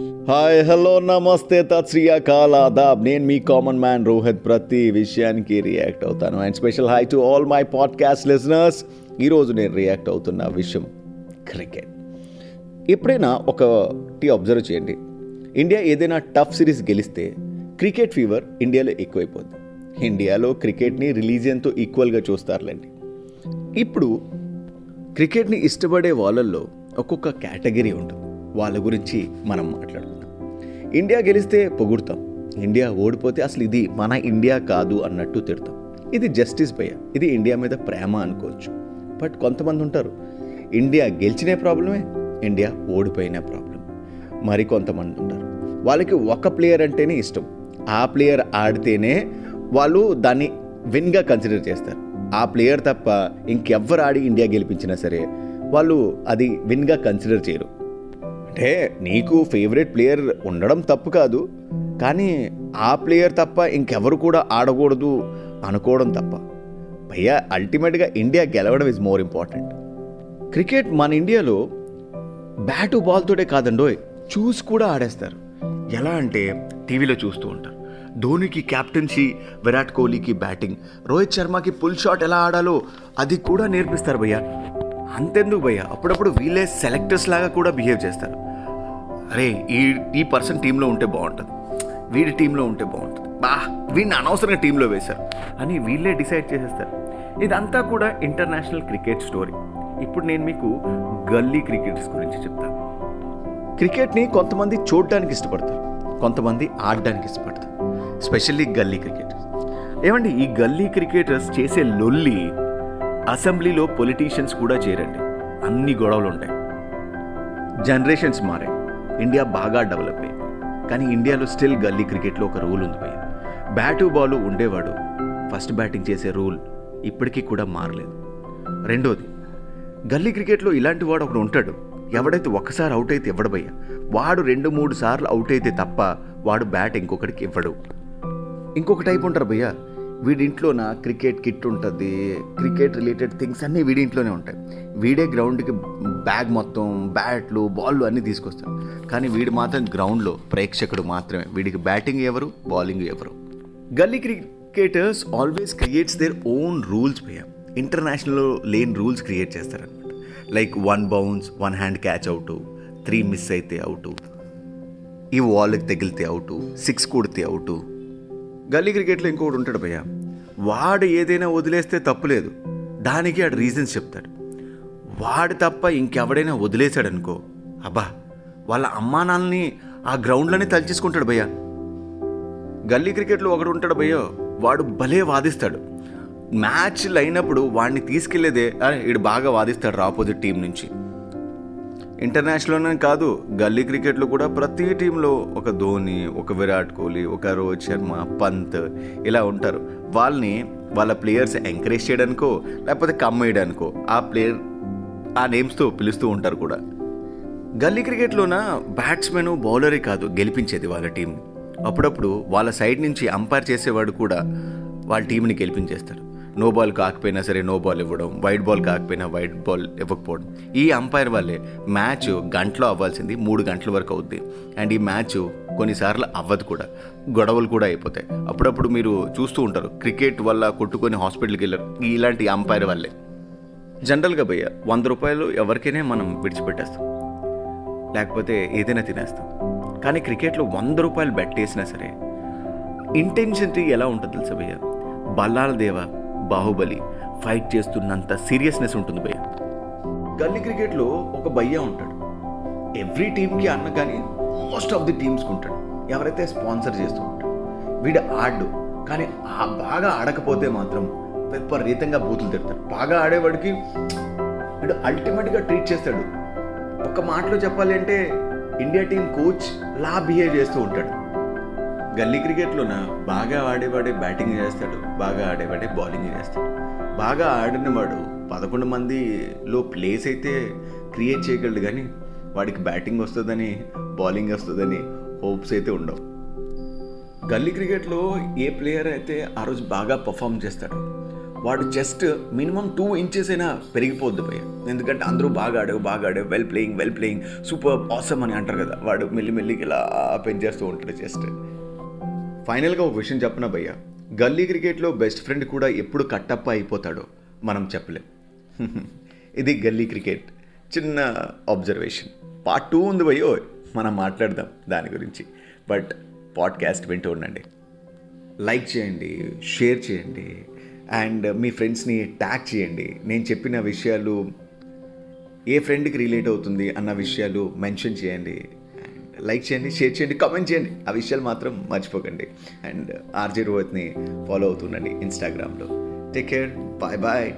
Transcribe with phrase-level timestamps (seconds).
[0.00, 6.38] Hi hello నమస్తే తత్శ్రీయాకాల్ ఆదాబ్ నేను మీ common man Rohit ప్రతి విషయానికి రియాక్ట్ అవుతాను.
[6.38, 8.84] And special hi to all my podcast listeners
[9.20, 10.86] ఈరోజు నేను రియాక్ట్ అవుతున్న విషయం
[11.48, 11.88] క్రికెట్
[12.90, 14.96] ఎప్పుడైనా ఒకటి అబ్జర్వ్ చేయండి.
[15.60, 17.34] ఇండియా ఏదైనా టఫ్ సిరీస్ గెలిస్తే
[17.78, 19.56] క్రికెట్ ఫీవర్ ఇండియాలో ఎక్కువైపోద్ది.
[20.06, 22.88] ఇండియాలో క్రికెట్ని రిలీజియన్తో ఈక్వల్గా చూస్తారులేండి.
[23.80, 24.20] ఇప్పుడు
[25.14, 26.66] క్రికెట్ని ఇష్టపడే వాళ్ళల్లో
[26.98, 28.23] ఒక్కొక్క కేటగిరీ ఉంటుంది.
[28.54, 30.60] వాళ్ళ గురించి మనం మాట్లాడుకుందాం.
[30.94, 32.50] ఇండియా గెలిస్తే పొగుడతాం.
[32.62, 35.94] ఇండియా ఓడిపోతే అసలు ఇది మన ఇండియా కాదు అన్నట్టు తిడతాం.
[36.14, 36.88] ఇది జస్టిస్ భయ.
[37.16, 38.84] ఇది ఇండియా మీద ప్రేమ అనుకోవచ్చు.
[39.22, 40.12] బట్ కొంతమంది ఉంటారు
[40.74, 42.04] ఇండియా గెలిచినే ప్రాబ్లమే
[42.46, 43.84] ఇండియా ఓడిపోయిన ప్రాబ్లం
[44.46, 45.46] మరి కొంతమంది ఉంటారు
[45.86, 47.46] వాళ్ళకి ఒక ప్లేయర్ అంటేనే ఇష్టం.
[47.88, 49.26] ఆ ప్లేయర్ ఆడితేనే
[49.72, 50.52] వాళ్ళు దాన్ని
[50.86, 51.96] విన్గా కన్సిడర్ చేస్తారు.
[52.34, 55.26] ఆ ప్లేయర్ తప్ప ఇంకెవ్వరు ఆడి ఇండియా గెలిపించినా సరే
[55.70, 57.83] వాళ్ళు అది విన్గా కన్సిడర్ చేయరు.
[58.54, 61.48] అంటే నీకు ఫేవరెట్ ప్లేయర్ ఉండడం తప్పు కాదు
[62.02, 65.20] కానీ ఆ ప్లేయర్ తప్ప ఇంకెవరు కూడా ఆడకూడదు
[65.66, 66.36] అనుకోవడం తప్ప.
[67.10, 69.74] భయ్యా అల్టిమేట్గా ఇండియా గెలవడం ఇస్ మోర్ ఇంపార్టెంట్
[70.52, 71.68] క్రికెట్ మన ఇండియాలో
[72.60, 73.96] బ్యాటు బాల్తోటే కాదండోయ్
[74.32, 75.36] చూసి కూడా ఆడేస్తారు.
[75.96, 77.74] ఎలా అంటే టీవీలో చూస్తూ ఉంటారు.
[78.18, 80.76] ధోనికి క్యాప్టెన్సీ విరాట్ కోహ్లీకి బ్యాటింగ్
[81.06, 82.82] రోహిత్ శర్మకి ఫుల్ షాట్ ఎలా ఆడాలో
[83.18, 84.40] అది కూడా నేర్పిస్తారు భయ్యా.
[85.14, 85.84] అంతెందుకు భయ్యా?
[85.90, 88.34] అప్పుడప్పుడు వీళ్ళే సెలెక్టర్స్ లాగా కూడా బిహేవ్ చేస్తారు.
[89.34, 91.50] అరే ఈ ఈ పర్సన్ టీంలో ఉంటే బాగుంటుంది.
[92.10, 93.28] వీడి టీంలో ఉంటే బాగుంటుంది.
[93.28, 95.22] బా వీడిని అనవసరంగా టీంలో వేశారు.
[95.62, 97.04] అని వీళ్ళే డిసైడ్ చేసేస్తారు.
[97.42, 99.52] ఇదంతా కూడా ఇంటర్నేషనల్ క్రికెట్ స్టోరీ
[100.02, 100.80] ఇప్పుడు నేను మీకు
[101.32, 102.94] గల్లీ క్రికెట్స్ గురించి చెప్తాను.
[103.76, 106.20] క్రికెట్ని కొంతమంది చూడడానికి ఇష్టపడతారు.
[106.20, 107.74] కొంతమంది ఆడడానికి ఇష్టపడతారు.
[108.20, 109.34] స్పెషల్లీ గల్లీ క్రికెటర్స్
[110.06, 112.52] ఏమండి ఈ గల్లీ క్రికెటర్స్ చేసే లొల్లి
[113.28, 115.18] అసెంబ్లీలో పొలిటీషియన్స్ కూడా చేరండి.
[115.66, 116.52] అన్ని గొడవలు ఉంటాయి.
[117.84, 118.70] జనరేషన్స్ మారాయి.
[119.22, 120.88] ఇండియా బాగా డెవలప్ అయింది.
[120.88, 123.12] కానీ ఇండియాలో స్టిల్ గల్లీ క్రికెట్లో ఒక రూల్ ఉంది పోయి
[123.74, 124.92] బ్యాటు బాలు ఉండేవాడు.
[125.54, 126.58] ఫస్ట్ బ్యాటింగ్ చేసే రూల్
[127.04, 128.12] ఇప్పటికీ కూడా మారలేదు.
[128.86, 129.24] రెండోది
[130.14, 131.74] గల్లీ క్రికెట్లో ఇలాంటి వాడు ఒకడు ఉంటాడు.
[132.12, 133.70] ఎవడైతే ఒక్కసారి అవుట్ అయితే ఇవ్వడబయ్యా
[134.12, 137.74] వాడు రెండు మూడు సార్లు అవుట్ అయితే తప్ప వాడు బ్యాట్ ఇంకొకటికి ఇవ్వడు.
[138.76, 139.74] ఇంకొక టైప్ ఉంటారు భయ్యా.
[140.22, 144.58] వీడింట్లోన క్రికెట్ కిట్ ఉంటుంది క్రికెట్ రిలేటెడ్ థింగ్స్ అన్నీ వీడింట్లోనే ఉంటాయి.
[144.98, 145.72] వీడే గ్రౌండ్కి
[146.06, 149.06] బ్యాగ్ మొత్తం బ్యాట్లు బాళ్ళు అన్నీ తీసుకొస్తాడు.
[149.06, 151.44] కానీ వీడు మాత్రం గ్రౌండ్లో ప్రేక్షకుడు మాత్రమే.
[151.54, 153.30] వీడికి బ్యాటింగ్ ఎవరు బౌలింగ్ ఎవరు.
[154.00, 157.40] Gully cricketers always creates their own rules భయ్య.
[157.78, 160.14] ఇంటర్నేషనల్లో లేని రూల్స్ క్రియేట్ చేస్తారనమాట
[160.52, 162.58] like one bounce one hand catch out
[163.04, 164.08] three miss అయితే అవుట్
[165.34, 167.93] ఈ వాల్కి తగిలితే అవుట్ సిక్స్ కొడితే అవుట్
[168.74, 170.02] గల్లీ క్రికెట్లో ఇంకొకటి ఉంటాడు భయ్య.
[170.58, 172.50] వాడు ఏదైనా వదిలేస్తే తప్పులేదు.
[173.02, 174.28] దానికి ఆడు రీజన్స్ చెప్తాడు.
[175.22, 177.42] వాడు తప్ప ఇంకెవడైనా వదిలేశాడనుకో
[177.84, 178.06] అబ్బా
[178.68, 179.72] వాళ్ళ అమ్మానాల్ని
[180.06, 181.42] ఆ గ్రౌండ్లోనే తలచేసుకుంటాడు భయ్య.
[182.92, 184.30] గల్లీ క్రికెట్లో ఒకడు ఉంటాడు భయ్యో
[184.60, 185.78] వాడు భలే వాదిస్తాడు.
[186.54, 191.03] మ్యాచ్లు అయినప్పుడు వాడిని తీసుకెళ్ళేదే అరే బాగా వాదిస్తాడు ఆపోజిట్ టీం నుంచి.
[192.20, 198.38] ఇంటర్నేషనల్లోనే కాదు గల్లీ క్రికెట్లో కూడా ప్రతి టీంలో ఒక ధోని ఒక విరాట్ కోహ్లీ ఒక రోహిత్ శర్మ
[198.42, 198.76] పంత్
[199.26, 199.90] ఇలా ఉంటారు.
[200.10, 204.56] వాళ్ళని వాళ్ళ ప్లేయర్స్ ఎంకరేజ్ చేయడానికో లేకపోతే కమ్మేయడానికో ఆ ప్లేయర్
[205.38, 206.76] ఆ నేమ్స్తో పిలుస్తూ ఉంటారు కూడా.
[207.84, 211.36] గల్లీ క్రికెట్లోన బ్యాట్స్మెన్ బౌలరే కాదు గెలిపించేది వాళ్ళ టీంని
[211.86, 214.40] అప్పుడప్పుడు వాళ్ళ సైడ్ నుంచి అంపైర్ చేసేవాడు కూడా
[215.06, 216.33] వాళ్ళ టీంని గెలిపించేస్తారు.
[216.58, 220.56] నో బాల్ కాకపోయినా సరే నో బాల్ ఇవ్వడం వైట్ బాల్ కాకపోయినా వైట్ బాల్ ఇవ్వకపోవడం.
[220.76, 224.42] ఈ అంపైర్ వాళ్ళే మ్యాచ్ గంటలో అవ్వాల్సింది మూడు గంటల వరకు అవుద్ది.
[224.78, 226.84] అండ్ ఈ మ్యాచ్ కొన్నిసార్లు అవ్వదు కూడా.
[227.38, 228.26] గొడవలు కూడా అయిపోతాయి.
[228.48, 229.86] అప్పుడప్పుడు మీరు చూస్తూ ఉంటారు.
[229.86, 231.96] క్రికెట్ వల్ల కొట్టుకొని హాస్పిటల్కి వెళ్ళారు.
[232.04, 233.10] ఇలాంటి అంపైర్ వాళ్ళే
[234.02, 237.04] జనరల్గా భయ్య వంద రూపాయలు ఎవరికైనా మనం విడిచిపెట్టేస్తాం.
[238.14, 239.48] లేకపోతే ఏదైనా తినేస్తాం.
[240.00, 242.12] కానీ క్రికెట్లో వంద రూపాయలు బెట్ వేసినా సరే
[243.18, 244.76] ఇంటెన్షన్టీ ఎలా ఉంటుంది తెలుసా భయ్య?
[245.34, 247.00] బల్లాల దేవ బాహుబలి
[247.44, 249.40] ఫైట్ చేస్తున్నంత సీరియస్నెస్ ఉంటుంది భయ్య.
[250.42, 251.04] గల్లీ క్రికెట్లో
[251.38, 252.14] ఒక భయ్య ఉంటాడు.
[252.98, 254.18] ఎవ్రీ టీంకి అన్న కానీ
[254.72, 255.76] మోస్ట్ ఆఫ్ ది టీమ్స్కి ఉంటాడు.
[256.12, 257.52] ఎవరైతే స్పాన్సర్ చేస్తూ ఉంటాడు
[258.02, 258.66] వీడు ఆడు
[259.06, 261.04] కానీ ఆ బాగా ఆడకపోతే మాత్రం
[261.52, 262.78] విపరీతంగా బూతులు తిడతాడు.
[262.78, 263.72] బాగా ఆడేవాడికి
[264.80, 266.22] వీడు అల్టిమేట్గా ట్రీట్ చేస్తాడు.
[267.10, 268.30] ఒక మాటలో చెప్పాలి అంటే
[268.80, 269.66] ఇండియా టీం కోచ్
[270.02, 271.23] లా బిహేవ్ చేస్తూ ఉంటాడు.
[272.18, 272.94] గల్లీ క్రికెట్లోన
[273.28, 276.70] బాగా ఆడేవాడే బ్యాటింగ్ చేస్తాడు బాగా ఆడేవాడే బౌలింగ్ చేస్తాడు.
[277.18, 278.18] బాగా ఆడినవాడు
[278.52, 280.52] పదకొండు మందిలో ప్లేస్ అయితే
[281.14, 282.04] క్రియేట్ చేయగలడు కానీ
[282.56, 283.70] వాడికి బ్యాటింగ్ వస్తుందని
[284.20, 285.00] బౌలింగ్ వస్తుందని
[285.42, 286.20] హోప్స్ అయితే ఉండవు.
[287.52, 288.20] గల్లీ క్రికెట్లో
[288.58, 290.98] ఏ ప్లేయర్ అయితే ఆ రోజు బాగా పర్ఫామ్ చేస్తాడు
[291.66, 296.70] వాడు జస్ట్ మినిమం టూ ఇంచెస్ అయినా పెరిగిపోద్ది పోయి ఎందుకంటే అందరూ బాగా ఆడావు బాగా ఆడావు well
[296.70, 298.98] playing well playing super awesome అని అంటారు కదా.
[299.02, 300.00] వాడు మెల్లిమెల్లికి ఇలా
[300.46, 301.46] పెంచేస్తూ ఉంటాడు జస్ట్.
[302.66, 303.94] ఫైనల్గా ఒక విషయం చెప్పనా భయ్య?
[304.42, 307.24] గల్లీ క్రికెట్లో బెస్ట్ ఫ్రెండ్ కూడా ఎప్పుడు కట్టప్ప అయిపోతాడో
[307.64, 308.24] మనం చెప్పలేం.
[309.54, 310.44] ఇది గల్లీ క్రికెట్.
[310.98, 312.28] చిన్న అబ్జర్వేషన్
[312.66, 313.58] పార్ట్ టూ ఉంది భయ్యో
[313.96, 315.46] మనం మాట్లాడదాం దాని గురించి.
[315.90, 316.06] బట్
[316.58, 317.62] పాడ్కాస్ట్ వింటూ ఉండండి.
[318.60, 320.64] లైక్ చేయండి షేర్ చేయండి
[321.12, 323.20] అండ్ మీ ఫ్రెండ్స్ని ట్యాగ్ చేయండి.
[323.24, 324.52] నేను చెప్పిన విషయాలు
[325.68, 328.68] ఏ ఫ్రెండ్కి రిలేట్ అవుతుంది అన్న విషయాలు మెన్షన్ చేయండి.
[329.44, 330.90] లైక్ చేయండి షేర్ చేయండి కామెంట్ చేయండి.
[331.08, 332.46] ఆ విషయాలు మాత్రం మర్చిపోకండి.
[332.84, 334.14] అండ్ ఆర్జే రోహిత్ని
[334.48, 335.86] ఫాలో అవుతుండండి ఇన్స్టాగ్రామ్లో
[336.32, 337.52] టేక్ కేర్ బాయ్ బాయ్